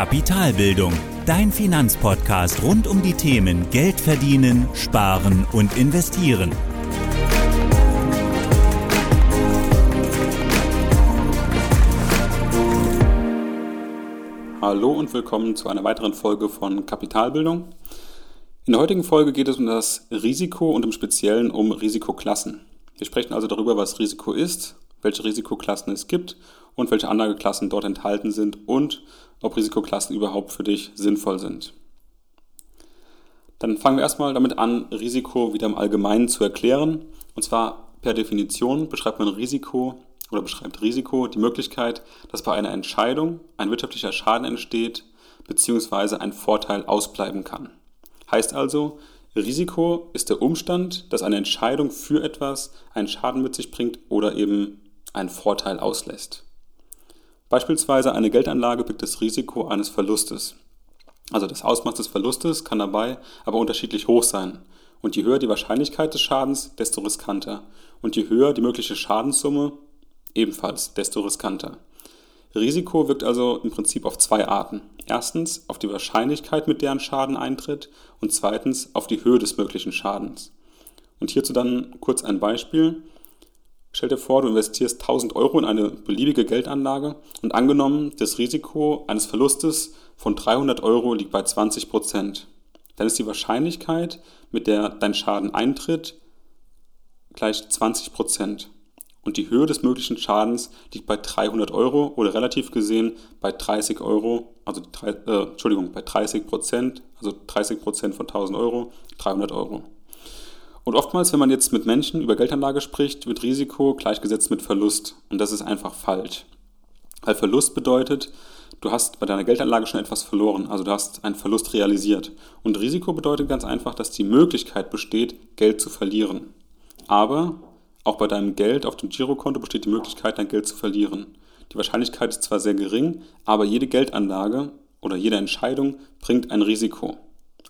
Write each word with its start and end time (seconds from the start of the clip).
Kapitalbildung, 0.00 0.94
dein 1.26 1.52
Finanzpodcast 1.52 2.62
rund 2.62 2.86
um 2.86 3.02
die 3.02 3.12
Themen 3.12 3.68
Geld 3.68 4.00
verdienen, 4.00 4.66
sparen 4.72 5.46
und 5.52 5.76
investieren. 5.76 6.52
Hallo 14.62 14.90
und 14.92 15.12
willkommen 15.12 15.54
zu 15.54 15.68
einer 15.68 15.84
weiteren 15.84 16.14
Folge 16.14 16.48
von 16.48 16.86
Kapitalbildung. 16.86 17.68
In 18.64 18.72
der 18.72 18.80
heutigen 18.80 19.04
Folge 19.04 19.34
geht 19.34 19.48
es 19.48 19.58
um 19.58 19.66
das 19.66 20.06
Risiko 20.10 20.70
und 20.70 20.82
im 20.86 20.92
Speziellen 20.92 21.50
um 21.50 21.72
Risikoklassen. 21.72 22.62
Wir 22.96 23.06
sprechen 23.06 23.34
also 23.34 23.48
darüber, 23.48 23.76
was 23.76 23.98
Risiko 23.98 24.32
ist, 24.32 24.76
welche 25.02 25.24
Risikoklassen 25.24 25.92
es 25.92 26.06
gibt 26.06 26.38
und 26.80 26.90
welche 26.90 27.08
Anlageklassen 27.08 27.70
dort 27.70 27.84
enthalten 27.84 28.32
sind 28.32 28.66
und 28.66 29.02
ob 29.42 29.56
Risikoklassen 29.56 30.16
überhaupt 30.16 30.52
für 30.52 30.64
dich 30.64 30.90
sinnvoll 30.94 31.38
sind. 31.38 31.72
Dann 33.58 33.76
fangen 33.76 33.98
wir 33.98 34.02
erstmal 34.02 34.32
damit 34.32 34.58
an, 34.58 34.86
Risiko 34.86 35.52
wieder 35.52 35.66
im 35.66 35.76
Allgemeinen 35.76 36.28
zu 36.28 36.42
erklären. 36.42 37.04
Und 37.34 37.42
zwar 37.42 37.92
per 38.00 38.14
Definition 38.14 38.88
beschreibt 38.88 39.18
man 39.18 39.28
Risiko 39.28 40.02
oder 40.30 40.42
beschreibt 40.42 40.80
Risiko 40.80 41.26
die 41.26 41.38
Möglichkeit, 41.38 42.02
dass 42.30 42.42
bei 42.42 42.54
einer 42.54 42.70
Entscheidung 42.70 43.40
ein 43.58 43.70
wirtschaftlicher 43.70 44.12
Schaden 44.12 44.46
entsteht 44.46 45.04
bzw. 45.46 46.16
ein 46.16 46.32
Vorteil 46.32 46.86
ausbleiben 46.86 47.44
kann. 47.44 47.70
Heißt 48.30 48.54
also, 48.54 48.98
Risiko 49.36 50.10
ist 50.12 50.30
der 50.30 50.40
Umstand, 50.40 51.12
dass 51.12 51.22
eine 51.22 51.36
Entscheidung 51.36 51.90
für 51.90 52.22
etwas 52.22 52.72
einen 52.94 53.08
Schaden 53.08 53.42
mit 53.42 53.54
sich 53.54 53.70
bringt 53.70 53.98
oder 54.08 54.34
eben 54.36 54.80
einen 55.12 55.28
Vorteil 55.28 55.78
auslässt. 55.78 56.49
Beispielsweise 57.50 58.14
eine 58.14 58.30
Geldanlage 58.30 58.84
birgt 58.84 59.02
das 59.02 59.20
Risiko 59.20 59.66
eines 59.66 59.88
Verlustes. 59.88 60.54
Also 61.32 61.48
das 61.48 61.62
Ausmaß 61.62 61.94
des 61.94 62.06
Verlustes 62.06 62.64
kann 62.64 62.78
dabei 62.78 63.18
aber 63.44 63.58
unterschiedlich 63.58 64.06
hoch 64.08 64.22
sein. 64.22 64.60
Und 65.02 65.16
je 65.16 65.24
höher 65.24 65.40
die 65.40 65.48
Wahrscheinlichkeit 65.48 66.14
des 66.14 66.20
Schadens, 66.20 66.76
desto 66.76 67.00
riskanter. 67.00 67.64
Und 68.02 68.14
je 68.14 68.28
höher 68.28 68.52
die 68.52 68.60
mögliche 68.60 68.94
Schadenssumme, 68.94 69.72
ebenfalls 70.34 70.94
desto 70.94 71.20
riskanter. 71.20 71.78
Risiko 72.54 73.08
wirkt 73.08 73.24
also 73.24 73.58
im 73.64 73.70
Prinzip 73.70 74.04
auf 74.04 74.16
zwei 74.16 74.46
Arten. 74.46 74.82
Erstens 75.06 75.64
auf 75.68 75.78
die 75.80 75.90
Wahrscheinlichkeit, 75.90 76.68
mit 76.68 76.82
der 76.82 76.92
ein 76.92 77.00
Schaden 77.00 77.36
eintritt 77.36 77.90
und 78.20 78.32
zweitens 78.32 78.94
auf 78.94 79.08
die 79.08 79.24
Höhe 79.24 79.40
des 79.40 79.56
möglichen 79.56 79.90
Schadens. 79.90 80.52
Und 81.18 81.30
hierzu 81.30 81.52
dann 81.52 81.96
kurz 82.00 82.22
ein 82.22 82.38
Beispiel. 82.38 83.02
Stell 83.92 84.08
dir 84.08 84.18
vor, 84.18 84.42
du 84.42 84.48
investierst 84.48 85.00
1000 85.00 85.34
Euro 85.34 85.58
in 85.58 85.64
eine 85.64 85.90
beliebige 85.90 86.44
Geldanlage 86.44 87.16
und 87.42 87.54
angenommen, 87.54 88.12
das 88.18 88.38
Risiko 88.38 89.04
eines 89.08 89.26
Verlustes 89.26 89.94
von 90.16 90.36
300 90.36 90.82
Euro 90.82 91.14
liegt 91.14 91.32
bei 91.32 91.42
20 91.42 91.90
Prozent. 91.90 92.46
Dann 92.96 93.08
ist 93.08 93.18
die 93.18 93.26
Wahrscheinlichkeit, 93.26 94.20
mit 94.52 94.66
der 94.66 94.90
dein 94.90 95.14
Schaden 95.14 95.54
eintritt, 95.54 96.20
gleich 97.32 97.68
20 97.68 98.12
Prozent. 98.12 98.70
Und 99.22 99.36
die 99.36 99.50
Höhe 99.50 99.66
des 99.66 99.82
möglichen 99.82 100.16
Schadens 100.16 100.70
liegt 100.94 101.06
bei 101.06 101.16
300 101.16 101.72
Euro 101.72 102.12
oder 102.16 102.32
relativ 102.32 102.70
gesehen 102.70 103.16
bei 103.40 103.52
30 103.52 104.00
Euro, 104.00 104.54
also 104.64 104.82
äh, 105.02 105.42
Entschuldigung, 105.50 105.92
bei 105.92 106.02
30 106.02 106.46
Prozent, 106.46 107.02
also 107.16 107.34
30 107.46 107.82
Prozent 107.82 108.14
von 108.14 108.26
1000 108.26 108.56
Euro, 108.56 108.92
300 109.18 109.52
Euro. 109.52 109.82
Und 110.90 110.96
oftmals, 110.96 111.32
wenn 111.32 111.38
man 111.38 111.50
jetzt 111.50 111.72
mit 111.72 111.86
Menschen 111.86 112.20
über 112.20 112.34
Geldanlage 112.34 112.80
spricht, 112.80 113.28
wird 113.28 113.44
Risiko 113.44 113.94
gleichgesetzt 113.94 114.50
mit 114.50 114.60
Verlust. 114.60 115.14
Und 115.28 115.38
das 115.38 115.52
ist 115.52 115.62
einfach 115.62 115.94
falsch. 115.94 116.46
Weil 117.22 117.36
Verlust 117.36 117.76
bedeutet, 117.76 118.32
du 118.80 118.90
hast 118.90 119.20
bei 119.20 119.26
deiner 119.26 119.44
Geldanlage 119.44 119.86
schon 119.86 120.00
etwas 120.00 120.24
verloren, 120.24 120.66
also 120.66 120.82
du 120.82 120.90
hast 120.90 121.24
einen 121.24 121.36
Verlust 121.36 121.74
realisiert. 121.74 122.32
Und 122.64 122.80
Risiko 122.80 123.12
bedeutet 123.12 123.48
ganz 123.48 123.64
einfach, 123.64 123.94
dass 123.94 124.10
die 124.10 124.24
Möglichkeit 124.24 124.90
besteht, 124.90 125.54
Geld 125.54 125.80
zu 125.80 125.90
verlieren. 125.90 126.52
Aber 127.06 127.60
auch 128.02 128.16
bei 128.16 128.26
deinem 128.26 128.56
Geld 128.56 128.84
auf 128.84 128.96
dem 128.96 129.10
Girokonto 129.10 129.60
besteht 129.60 129.84
die 129.84 129.90
Möglichkeit, 129.90 130.38
dein 130.38 130.48
Geld 130.48 130.66
zu 130.66 130.74
verlieren. 130.74 131.38
Die 131.70 131.76
Wahrscheinlichkeit 131.76 132.30
ist 132.30 132.42
zwar 132.42 132.58
sehr 132.58 132.74
gering, 132.74 133.22
aber 133.44 133.64
jede 133.64 133.86
Geldanlage 133.86 134.72
oder 135.00 135.14
jede 135.14 135.36
Entscheidung 135.36 135.98
bringt 136.20 136.50
ein 136.50 136.62
Risiko. 136.62 137.16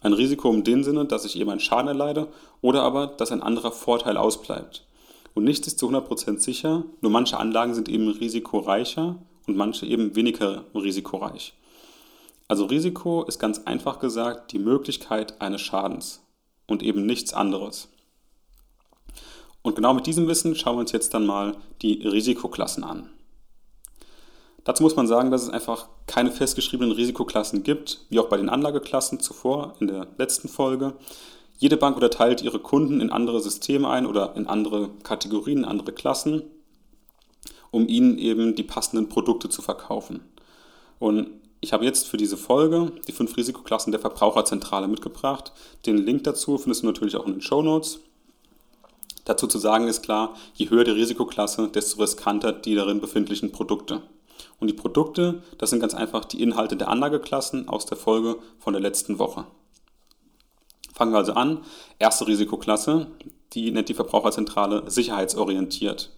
Ein 0.01 0.15
Risiko 0.15 0.51
in 0.53 0.65
dem 0.65 0.83
Sinne, 0.83 1.05
dass 1.05 1.25
ich 1.25 1.39
eben 1.39 1.51
einen 1.51 1.61
Schaden 1.61 1.89
erleide 1.89 2.29
oder 2.63 2.83
aber, 2.83 3.07
dass 3.07 3.33
ein 3.33 3.43
anderer 3.43 3.73
Vorteil 3.73 4.17
ausbleibt. 4.17 4.87
Und 5.35 5.45
nichts 5.45 5.67
ist 5.67 5.79
zu 5.79 5.89
100% 5.89 6.39
sicher, 6.39 6.85
nur 7.01 7.13
manche 7.13 7.39
Anlagen 7.39 7.75
sind 7.75 7.89
eben 7.89 8.09
risikoreicher 8.09 9.17
und 9.47 9.57
manche 9.57 9.87
eben 9.87 10.17
weniger 10.17 10.65
risikoreich. 10.75 11.55
Also 12.49 12.65
Risiko 12.65 13.23
ist 13.25 13.39
ganz 13.39 13.61
einfach 13.65 14.01
gesagt 14.01 14.53
die 14.53 14.59
Möglichkeit 14.59 15.41
eines 15.41 15.61
Schadens 15.61 16.21
und 16.67 16.83
eben 16.83 17.07
nichts 17.07 17.33
anderes. 17.33 17.89
Und 19.63 19.77
genau 19.77 19.95
mit 19.95 20.07
diesem 20.07 20.27
Wissen 20.27 20.57
schauen 20.57 20.77
wir 20.77 20.81
uns 20.81 20.93
jetzt 20.93 21.15
dann 21.15 21.27
mal 21.27 21.57
die 21.83 22.07
Risikoklassen 22.07 22.83
an. 22.83 23.11
Dazu 24.65 24.83
muss 24.83 24.97
man 24.97 25.07
sagen, 25.07 25.31
dass 25.31 25.43
es 25.43 25.51
einfach 25.51 25.89
keine 26.07 26.31
festgeschriebenen 26.31 26.93
Risikoklassen 26.93 27.63
gibt, 27.63 28.05
wie 28.09 28.19
auch 28.19 28.29
bei 28.29 28.37
den 28.37 28.49
Anlageklassen 28.49 29.21
zuvor 29.21 29.75
in 29.81 29.87
der 29.87 30.07
letzten 30.19 30.49
Folge. 30.49 30.95
Jede 31.59 31.77
Bank 31.77 31.97
unterteilt 31.97 32.43
ihre 32.43 32.59
Kunden 32.59 33.01
in 33.01 33.11
andere 33.11 33.41
Systeme 33.41 33.89
ein 33.89 34.07
oder 34.07 34.35
in 34.37 34.47
andere 34.47 34.91
Kategorien, 35.03 35.65
andere 35.65 35.93
Klassen, 35.93 36.43
um 37.71 37.87
ihnen 37.87 38.19
eben 38.19 38.55
die 38.55 38.63
passenden 38.63 39.09
Produkte 39.09 39.49
zu 39.49 39.63
verkaufen. 39.63 40.21
Und 40.99 41.29
ich 41.61 41.73
habe 41.73 41.85
jetzt 41.85 42.09
für 42.09 42.17
diese 42.17 42.37
Folge 42.37 42.93
die 43.07 43.13
fünf 43.13 43.37
Risikoklassen 43.37 43.93
der 43.93 44.01
Verbraucherzentrale 44.01 44.89
mitgebracht. 44.89 45.53
Den 45.85 45.99
Link 45.99 46.25
dazu 46.25 46.57
findest 46.57 46.83
du 46.83 46.87
natürlich 46.87 47.17
auch 47.17 47.27
in 47.27 47.33
den 47.33 47.43
Show 47.43 47.63
Notes. 47.63 48.01
Dazu 49.27 49.47
zu 49.47 49.59
sagen 49.59 49.87
ist 49.87 50.03
klar, 50.03 50.35
je 50.55 50.71
höher 50.71 50.85
die 50.85 50.91
Risikoklasse, 50.93 51.69
desto 51.69 52.01
riskanter 52.01 52.53
die 52.53 52.75
darin 52.75 53.01
befindlichen 53.01 53.53
Produkte. 53.53 54.03
Und 54.59 54.69
die 54.69 54.75
Produkte, 54.75 55.43
das 55.59 55.71
sind 55.71 55.81
ganz 55.81 55.95
einfach 55.95 56.25
die 56.25 56.43
Inhalte 56.43 56.77
der 56.77 56.89
Anlageklassen 56.89 57.69
aus 57.69 57.87
der 57.87 57.97
Folge 57.97 58.39
von 58.59 58.73
der 58.73 58.83
letzten 58.83 59.19
Woche. 59.19 59.45
Fangen 60.95 61.13
wir 61.13 61.19
also 61.19 61.33
an. 61.33 61.63
Erste 61.99 62.27
Risikoklasse, 62.27 63.07
die 63.53 63.71
nennt 63.71 63.89
die 63.89 63.95
Verbraucherzentrale 63.95 64.91
sicherheitsorientiert. 64.91 66.11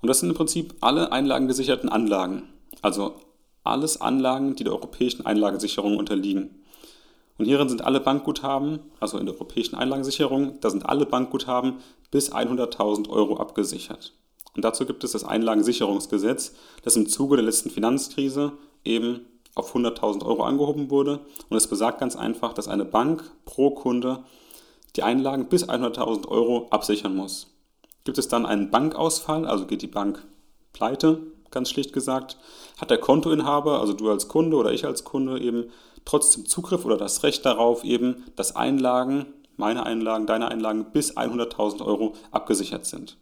Und 0.00 0.08
das 0.08 0.20
sind 0.20 0.30
im 0.30 0.36
Prinzip 0.36 0.74
alle 0.80 1.12
einlagengesicherten 1.12 1.88
Anlagen. 1.88 2.44
Also 2.82 3.16
alles 3.64 4.00
Anlagen, 4.00 4.56
die 4.56 4.64
der 4.64 4.72
europäischen 4.72 5.26
Einlagensicherung 5.26 5.96
unterliegen. 5.96 6.62
Und 7.38 7.46
hierin 7.46 7.68
sind 7.68 7.84
alle 7.84 8.00
Bankguthaben, 8.00 8.80
also 9.00 9.18
in 9.18 9.26
der 9.26 9.34
europäischen 9.34 9.74
Einlagensicherung, 9.74 10.60
da 10.60 10.70
sind 10.70 10.86
alle 10.86 11.06
Bankguthaben 11.06 11.78
bis 12.10 12.32
100.000 12.32 13.08
Euro 13.08 13.38
abgesichert. 13.38 14.12
Und 14.54 14.64
dazu 14.64 14.84
gibt 14.84 15.02
es 15.04 15.12
das 15.12 15.24
Einlagensicherungsgesetz, 15.24 16.54
das 16.82 16.96
im 16.96 17.08
Zuge 17.08 17.36
der 17.36 17.44
letzten 17.44 17.70
Finanzkrise 17.70 18.52
eben 18.84 19.26
auf 19.54 19.74
100.000 19.74 20.24
Euro 20.24 20.44
angehoben 20.44 20.90
wurde. 20.90 21.20
Und 21.48 21.56
es 21.56 21.66
besagt 21.66 22.00
ganz 22.00 22.16
einfach, 22.16 22.52
dass 22.52 22.68
eine 22.68 22.84
Bank 22.84 23.30
pro 23.44 23.70
Kunde 23.70 24.24
die 24.96 25.02
Einlagen 25.02 25.48
bis 25.48 25.68
100.000 25.68 26.28
Euro 26.28 26.68
absichern 26.70 27.16
muss. 27.16 27.48
Gibt 28.04 28.18
es 28.18 28.28
dann 28.28 28.46
einen 28.46 28.70
Bankausfall, 28.70 29.46
also 29.46 29.66
geht 29.66 29.82
die 29.82 29.86
Bank 29.86 30.26
pleite, 30.72 31.20
ganz 31.50 31.70
schlicht 31.70 31.92
gesagt, 31.92 32.36
hat 32.78 32.90
der 32.90 32.98
Kontoinhaber, 32.98 33.80
also 33.80 33.92
du 33.92 34.10
als 34.10 34.28
Kunde 34.28 34.56
oder 34.56 34.72
ich 34.72 34.84
als 34.84 35.04
Kunde 35.04 35.40
eben 35.40 35.70
trotzdem 36.04 36.46
Zugriff 36.46 36.84
oder 36.84 36.96
das 36.96 37.22
Recht 37.22 37.44
darauf 37.46 37.84
eben, 37.84 38.24
dass 38.36 38.56
Einlagen, 38.56 39.26
meine 39.56 39.84
Einlagen, 39.84 40.26
deine 40.26 40.48
Einlagen 40.48 40.86
bis 40.92 41.16
100.000 41.16 41.84
Euro 41.84 42.14
abgesichert 42.32 42.86
sind. 42.86 43.16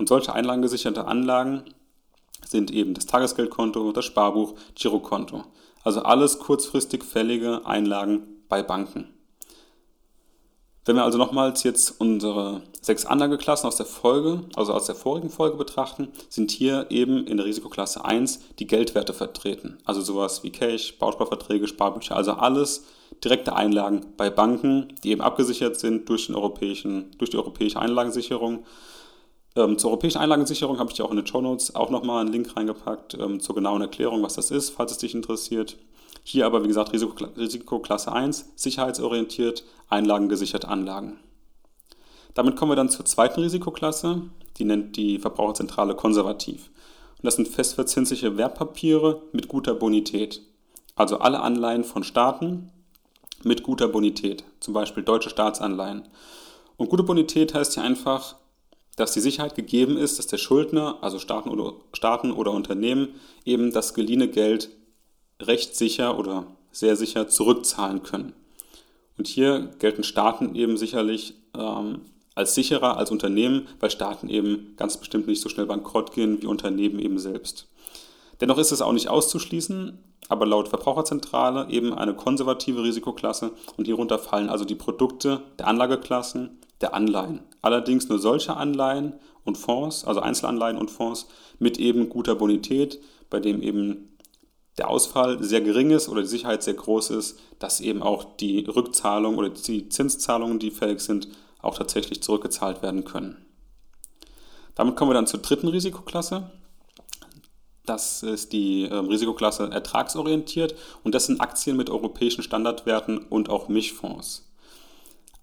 Und 0.00 0.08
solche 0.08 0.32
einlagengesicherte 0.32 1.06
Anlagen 1.06 1.62
sind 2.42 2.70
eben 2.70 2.94
das 2.94 3.04
Tagesgeldkonto, 3.04 3.92
das 3.92 4.06
Sparbuch, 4.06 4.54
Girokonto. 4.74 5.44
Also 5.84 6.00
alles 6.00 6.38
kurzfristig 6.38 7.04
fällige 7.04 7.66
Einlagen 7.66 8.22
bei 8.48 8.62
Banken. 8.62 9.12
Wenn 10.86 10.96
wir 10.96 11.04
also 11.04 11.18
nochmals 11.18 11.64
jetzt 11.64 12.00
unsere 12.00 12.62
sechs 12.80 13.04
Anlageklassen 13.04 13.68
aus 13.68 13.76
der 13.76 13.84
Folge, 13.84 14.44
also 14.56 14.72
aus 14.72 14.86
der 14.86 14.94
vorigen 14.94 15.28
Folge 15.28 15.58
betrachten, 15.58 16.08
sind 16.30 16.50
hier 16.50 16.86
eben 16.88 17.26
in 17.26 17.36
der 17.36 17.44
Risikoklasse 17.44 18.02
1 18.02 18.40
die 18.58 18.66
Geldwerte 18.66 19.12
vertreten. 19.12 19.76
Also 19.84 20.00
sowas 20.00 20.42
wie 20.42 20.50
Cash, 20.50 20.98
Bausparverträge, 20.98 21.68
Sparbücher, 21.68 22.16
also 22.16 22.32
alles 22.32 22.86
direkte 23.22 23.54
Einlagen 23.54 24.14
bei 24.16 24.30
Banken, 24.30 24.94
die 25.04 25.10
eben 25.10 25.20
abgesichert 25.20 25.78
sind 25.78 26.08
durch, 26.08 26.28
den 26.28 26.36
europäischen, 26.36 27.10
durch 27.18 27.28
die 27.28 27.36
europäische 27.36 27.78
Einlagensicherung 27.78 28.64
ähm, 29.56 29.78
zur 29.78 29.90
europäischen 29.90 30.18
Einlagensicherung 30.18 30.78
habe 30.78 30.90
ich 30.90 30.96
dir 30.96 31.04
auch 31.04 31.10
in 31.10 31.16
den 31.16 31.26
Show 31.26 31.40
Notes 31.40 31.74
auch 31.74 31.90
nochmal 31.90 32.20
einen 32.20 32.32
Link 32.32 32.56
reingepackt 32.56 33.14
ähm, 33.14 33.40
zur 33.40 33.54
genauen 33.54 33.82
Erklärung, 33.82 34.22
was 34.22 34.34
das 34.34 34.50
ist, 34.50 34.70
falls 34.70 34.92
es 34.92 34.98
dich 34.98 35.14
interessiert. 35.14 35.76
Hier 36.22 36.46
aber, 36.46 36.62
wie 36.62 36.68
gesagt, 36.68 36.92
Risikokla 36.92 37.30
Risikoklasse 37.36 38.12
1, 38.12 38.52
sicherheitsorientiert, 38.56 39.64
einlagengesicherte 39.88 40.68
Anlagen. 40.68 41.18
Damit 42.34 42.56
kommen 42.56 42.70
wir 42.70 42.76
dann 42.76 42.90
zur 42.90 43.04
zweiten 43.04 43.40
Risikoklasse, 43.40 44.22
die 44.58 44.64
nennt 44.64 44.96
die 44.96 45.18
Verbraucherzentrale 45.18 45.96
konservativ. 45.96 46.70
Und 47.16 47.26
das 47.26 47.36
sind 47.36 47.48
festverzinsliche 47.48 48.36
Wertpapiere 48.36 49.22
mit 49.32 49.48
guter 49.48 49.74
Bonität. 49.74 50.42
Also 50.94 51.18
alle 51.18 51.40
Anleihen 51.40 51.82
von 51.84 52.04
Staaten 52.04 52.70
mit 53.42 53.62
guter 53.62 53.88
Bonität, 53.88 54.44
zum 54.60 54.74
Beispiel 54.74 55.02
deutsche 55.02 55.30
Staatsanleihen. 55.30 56.08
Und 56.76 56.88
gute 56.88 57.02
Bonität 57.02 57.54
heißt 57.54 57.76
ja 57.76 57.82
einfach, 57.82 58.36
dass 59.00 59.12
die 59.12 59.20
Sicherheit 59.20 59.54
gegeben 59.54 59.96
ist, 59.96 60.18
dass 60.18 60.26
der 60.26 60.36
Schuldner, 60.36 60.98
also 61.00 61.18
Staaten 61.18 61.48
oder, 61.48 61.72
Staaten 61.94 62.32
oder 62.32 62.52
Unternehmen, 62.52 63.08
eben 63.46 63.72
das 63.72 63.94
geliehene 63.94 64.28
Geld 64.28 64.68
recht 65.40 65.74
sicher 65.74 66.18
oder 66.18 66.46
sehr 66.70 66.96
sicher 66.96 67.26
zurückzahlen 67.26 68.02
können. 68.02 68.34
Und 69.16 69.26
hier 69.26 69.70
gelten 69.78 70.04
Staaten 70.04 70.54
eben 70.54 70.76
sicherlich 70.76 71.34
ähm, 71.56 72.02
als 72.34 72.54
sicherer 72.54 72.98
als 72.98 73.10
Unternehmen, 73.10 73.68
weil 73.80 73.90
Staaten 73.90 74.28
eben 74.28 74.74
ganz 74.76 74.98
bestimmt 74.98 75.26
nicht 75.26 75.40
so 75.40 75.48
schnell 75.48 75.66
bankrott 75.66 76.12
gehen 76.12 76.40
wie 76.42 76.46
Unternehmen 76.46 76.98
eben 76.98 77.18
selbst. 77.18 77.68
Dennoch 78.40 78.58
ist 78.58 78.70
es 78.70 78.82
auch 78.82 78.92
nicht 78.92 79.08
auszuschließen, 79.08 79.98
aber 80.28 80.46
laut 80.46 80.68
Verbraucherzentrale 80.68 81.68
eben 81.70 81.92
eine 81.94 82.14
konservative 82.14 82.82
Risikoklasse 82.82 83.52
und 83.76 83.86
hierunter 83.86 84.18
fallen 84.18 84.48
also 84.48 84.64
die 84.64 84.74
Produkte 84.74 85.42
der 85.58 85.68
Anlageklassen 85.68 86.58
der 86.80 86.94
Anleihen. 86.94 87.40
Allerdings 87.62 88.08
nur 88.08 88.18
solche 88.18 88.56
Anleihen 88.56 89.14
und 89.44 89.58
Fonds, 89.58 90.04
also 90.04 90.20
Einzelanleihen 90.20 90.78
und 90.78 90.90
Fonds 90.90 91.28
mit 91.58 91.78
eben 91.78 92.08
guter 92.08 92.34
Bonität, 92.34 93.00
bei 93.28 93.40
dem 93.40 93.62
eben 93.62 94.16
der 94.78 94.88
Ausfall 94.88 95.42
sehr 95.42 95.60
gering 95.60 95.90
ist 95.90 96.08
oder 96.08 96.22
die 96.22 96.28
Sicherheit 96.28 96.62
sehr 96.62 96.74
groß 96.74 97.10
ist, 97.10 97.38
dass 97.58 97.80
eben 97.80 98.02
auch 98.02 98.36
die 98.36 98.64
Rückzahlung 98.64 99.36
oder 99.36 99.50
die 99.50 99.88
Zinszahlungen, 99.88 100.58
die 100.58 100.70
fällig 100.70 101.00
sind, 101.00 101.28
auch 101.60 101.76
tatsächlich 101.76 102.22
zurückgezahlt 102.22 102.82
werden 102.82 103.04
können. 103.04 103.44
Damit 104.74 104.96
kommen 104.96 105.10
wir 105.10 105.14
dann 105.14 105.26
zur 105.26 105.40
dritten 105.40 105.68
Risikoklasse. 105.68 106.50
Das 107.84 108.22
ist 108.22 108.52
die 108.52 108.84
äh, 108.84 108.94
Risikoklasse 108.94 109.70
ertragsorientiert 109.70 110.74
und 111.02 111.14
das 111.14 111.26
sind 111.26 111.40
Aktien 111.40 111.76
mit 111.76 111.90
europäischen 111.90 112.42
Standardwerten 112.42 113.18
und 113.18 113.50
auch 113.50 113.68
Mischfonds. 113.68 114.49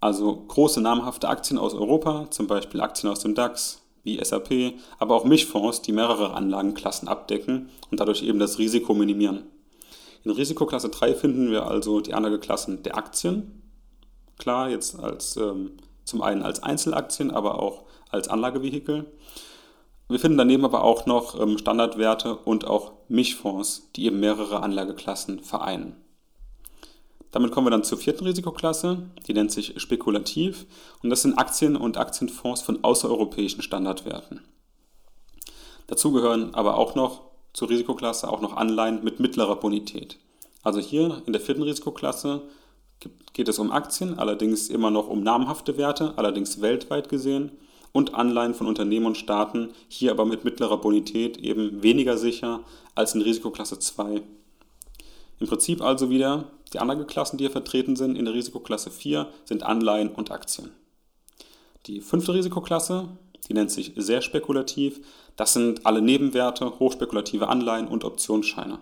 Also 0.08 0.38
große 0.38 0.80
namhafte 0.80 1.28
Aktien 1.28 1.60
aus 1.60 1.74
Europa, 1.74 2.28
zum 2.32 2.48
Beispiel 2.48 2.80
Aktien 2.80 3.12
aus 3.12 3.20
dem 3.20 3.36
DAX 3.36 3.82
wie 4.04 4.24
SAP, 4.24 4.76
aber 5.00 5.16
auch 5.16 5.26
Mischfonds, 5.26 5.82
die 5.82 5.92
mehrere 5.92 6.34
Anlagenklassen 6.34 7.10
abdecken 7.10 7.68
und 7.92 8.00
dadurch 8.00 8.24
eben 8.24 8.40
das 8.40 8.58
Risiko 8.58 8.94
minimieren. 8.94 9.44
In 10.24 10.32
Risikoklasse 10.32 10.88
3 10.88 11.14
finden 11.14 11.52
wir 11.52 11.68
also 11.68 12.00
die 12.00 12.14
Anlageklassen 12.14 12.84
der 12.84 12.96
Aktien, 12.96 13.64
klar 14.38 14.70
jetzt 14.70 14.98
als 14.98 15.36
ähm, 15.36 15.72
zum 16.06 16.22
einen 16.22 16.42
als 16.42 16.64
Einzelaktien, 16.64 17.30
aber 17.30 17.62
auch 17.62 17.84
als 18.10 18.30
Anlagevehikel. 18.30 19.12
Wir 20.08 20.20
finden 20.20 20.38
daneben 20.38 20.64
aber 20.64 20.86
auch 20.86 21.06
noch 21.06 21.38
ähm, 21.38 21.58
Standardwerte 21.58 22.38
und 22.38 22.66
auch 22.66 22.94
Mischfonds, 23.10 23.92
die 23.98 24.06
eben 24.06 24.22
mehrere 24.22 24.64
Anlageklassen 24.64 25.42
vereinen. 25.42 25.98
Damit 27.32 27.52
kommen 27.52 27.68
wir 27.68 27.72
dann 27.72 27.84
zur 27.84 27.98
vierten 27.98 28.26
Risikoklasse, 28.26 29.10
die 29.28 29.34
nennt 29.34 29.52
sich 29.52 29.80
spekulativ 29.82 30.66
und 31.04 31.10
das 31.10 31.22
sind 31.22 31.38
Aktien 31.38 31.76
und 31.76 31.98
Aktienfonds 31.98 32.62
von 32.62 32.84
außereuropäischen 32.84 33.62
Standardwerten. 33.62 34.42
Dazu 35.88 36.12
gehören 36.12 36.54
aber 36.54 36.78
auch 36.78 36.96
noch 36.96 37.22
zur 37.54 37.70
Risikoklasse 37.70 38.30
auch 38.30 38.42
noch 38.42 38.56
Anleihen 38.56 39.04
mit 39.04 39.20
mittlerer 39.20 39.56
Bonität. 39.56 40.20
Also 40.64 40.80
hier 40.80 41.22
in 41.26 41.34
der 41.34 41.42
vierten 41.42 41.64
Risikoklasse 41.64 42.44
geht 43.34 43.48
es 43.48 43.60
um 43.60 43.72
Aktien, 43.72 44.20
allerdings 44.20 44.70
immer 44.70 44.92
noch 44.92 45.08
um 45.08 45.22
namhafte 45.24 45.78
Werte, 45.78 46.14
allerdings 46.18 46.62
weltweit 46.62 47.10
gesehen, 47.10 47.52
und 47.94 48.14
Anleihen 48.14 48.54
von 48.54 48.68
Unternehmen 48.68 49.08
und 49.08 49.18
Staaten, 49.18 49.70
hier 49.88 50.12
aber 50.12 50.26
mit 50.26 50.44
mittlerer 50.44 50.78
Bonität 50.78 51.38
eben 51.38 51.82
weniger 51.82 52.18
sicher 52.18 52.60
als 52.96 53.16
in 53.16 53.22
Risikoklasse 53.22 53.80
2. 53.80 54.22
Im 55.40 55.48
Prinzip 55.48 55.82
also 55.82 56.10
wieder 56.10 56.52
die 56.74 56.80
Anlageklassen, 56.80 57.38
die 57.38 57.46
hier 57.46 57.52
vertreten 57.52 57.96
sind 57.96 58.18
in 58.18 58.26
der 58.26 58.34
Risikoklasse 58.34 58.92
4, 58.92 59.28
sind 59.46 59.64
Anleihen 59.64 60.10
und 60.10 60.32
Aktien. 60.32 60.72
Die 61.86 62.02
fünfte 62.02 62.34
Risikoklasse, 62.34 63.08
die 63.48 63.54
nennt 63.54 63.72
sich 63.72 63.94
sehr 63.96 64.22
spekulativ, 64.22 65.00
das 65.36 65.54
sind 65.54 65.86
alle 65.86 66.02
Nebenwerte, 66.02 66.80
hochspekulative 66.80 67.48
Anleihen 67.48 67.88
und 67.88 68.04
Optionsscheine. 68.04 68.80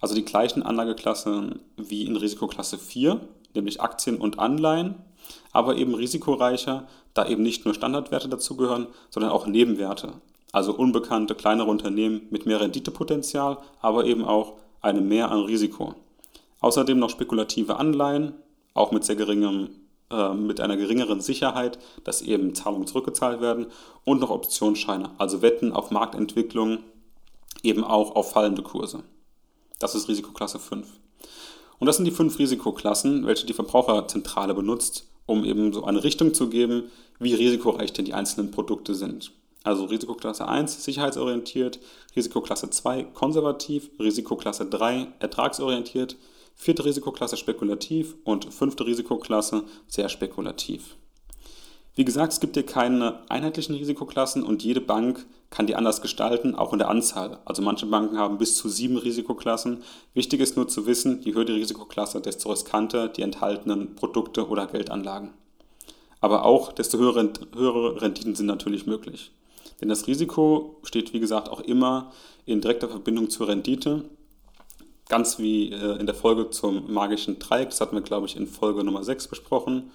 Also 0.00 0.14
die 0.14 0.24
gleichen 0.24 0.62
Anlageklassen 0.62 1.60
wie 1.76 2.04
in 2.04 2.16
Risikoklasse 2.16 2.76
4, 2.76 3.20
nämlich 3.54 3.80
Aktien 3.80 4.18
und 4.18 4.38
Anleihen, 4.38 4.96
aber 5.52 5.76
eben 5.76 5.94
risikoreicher, 5.94 6.88
da 7.14 7.26
eben 7.26 7.42
nicht 7.42 7.64
nur 7.64 7.74
Standardwerte 7.74 8.28
dazugehören, 8.28 8.88
sondern 9.10 9.32
auch 9.32 9.46
Nebenwerte. 9.46 10.14
Also 10.50 10.74
unbekannte 10.74 11.34
kleinere 11.34 11.70
Unternehmen 11.70 12.22
mit 12.30 12.46
mehr 12.46 12.60
Renditepotenzial, 12.60 13.58
aber 13.80 14.04
eben 14.04 14.24
auch 14.24 14.58
einem 14.80 15.08
Mehr 15.08 15.30
an 15.30 15.40
Risiko. 15.40 15.94
Außerdem 16.62 16.98
noch 16.98 17.10
spekulative 17.10 17.76
Anleihen, 17.76 18.32
auch 18.72 18.90
mit 18.92 19.04
sehr 19.04 19.16
geringem 19.16 19.68
äh, 20.12 20.34
mit 20.34 20.60
einer 20.60 20.76
geringeren 20.76 21.20
Sicherheit, 21.20 21.78
dass 22.04 22.20
eben 22.20 22.54
Zahlungen 22.54 22.86
zurückgezahlt 22.86 23.40
werden 23.40 23.66
und 24.04 24.20
noch 24.20 24.30
Optionsscheine, 24.30 25.10
also 25.16 25.40
Wetten 25.40 25.72
auf 25.72 25.90
Marktentwicklung, 25.90 26.78
eben 27.62 27.82
auch 27.82 28.14
auf 28.14 28.32
fallende 28.32 28.62
Kurse. 28.62 29.02
Das 29.78 29.94
ist 29.94 30.08
Risikoklasse 30.08 30.58
5. 30.58 30.86
Und 31.78 31.86
das 31.86 31.96
sind 31.96 32.04
die 32.04 32.12
fünf 32.12 32.38
Risikoklassen, 32.38 33.26
welche 33.26 33.46
die 33.46 33.54
Verbraucherzentrale 33.54 34.54
benutzt, 34.54 35.06
um 35.26 35.44
eben 35.44 35.72
so 35.72 35.84
eine 35.84 36.04
Richtung 36.04 36.34
zu 36.34 36.48
geben, 36.48 36.84
wie 37.18 37.34
risikoreich 37.34 37.92
denn 37.92 38.04
die 38.04 38.14
einzelnen 38.14 38.50
Produkte 38.50 38.94
sind. 38.94 39.32
Also 39.64 39.86
Risikoklasse 39.86 40.46
1 40.46 40.84
sicherheitsorientiert, 40.84 41.80
Risikoklasse 42.14 42.68
2 42.68 43.04
konservativ, 43.14 43.90
Risikoklasse 43.98 44.66
3 44.66 45.08
ertragsorientiert, 45.20 46.16
vierte 46.62 46.84
Risikoklasse 46.84 47.36
spekulativ 47.36 48.14
und 48.22 48.54
fünfte 48.54 48.86
Risikoklasse 48.86 49.64
sehr 49.88 50.08
spekulativ. 50.08 50.96
Wie 51.96 52.04
gesagt, 52.04 52.32
es 52.32 52.40
gibt 52.40 52.54
hier 52.54 52.64
keine 52.64 53.28
einheitlichen 53.28 53.74
Risikoklassen 53.74 54.44
und 54.44 54.62
jede 54.62 54.80
Bank 54.80 55.26
kann 55.50 55.66
die 55.66 55.74
anders 55.74 56.00
gestalten, 56.00 56.54
auch 56.54 56.72
in 56.72 56.78
der 56.78 56.88
Anzahl. 56.88 57.40
Also 57.44 57.62
manche 57.62 57.86
Banken 57.86 58.16
haben 58.16 58.38
bis 58.38 58.54
zu 58.54 58.68
sieben 58.68 58.96
Risikoklassen. 58.96 59.82
Wichtig 60.14 60.40
ist 60.40 60.56
nur 60.56 60.68
zu 60.68 60.86
wissen, 60.86 61.20
je 61.22 61.34
höher 61.34 61.44
die 61.44 61.52
Risikoklasse, 61.52 62.20
desto 62.20 62.50
riskanter 62.50 63.08
die 63.08 63.22
enthaltenen 63.22 63.96
Produkte 63.96 64.46
oder 64.46 64.68
Geldanlagen. 64.68 65.34
Aber 66.20 66.44
auch 66.44 66.70
desto 66.70 66.96
höhere, 66.96 68.00
Renditen 68.00 68.36
sind 68.36 68.46
natürlich 68.46 68.86
möglich. 68.86 69.32
Denn 69.80 69.88
das 69.88 70.06
Risiko 70.06 70.78
steht, 70.84 71.12
wie 71.12 71.20
gesagt, 71.20 71.48
auch 71.48 71.60
immer 71.60 72.12
in 72.46 72.60
direkter 72.60 72.88
Verbindung 72.88 73.30
zur 73.30 73.48
Rendite. 73.48 74.04
Ganz 75.12 75.38
wie 75.38 75.70
äh, 75.70 75.98
in 75.98 76.06
der 76.06 76.14
Folge 76.14 76.48
zum 76.48 76.90
magischen 76.90 77.38
Dreieck, 77.38 77.68
das 77.68 77.82
hatten 77.82 77.94
wir, 77.94 78.00
glaube 78.00 78.26
ich, 78.26 78.34
in 78.34 78.46
Folge 78.46 78.82
Nummer 78.82 79.04
6 79.04 79.28
besprochen. 79.28 79.90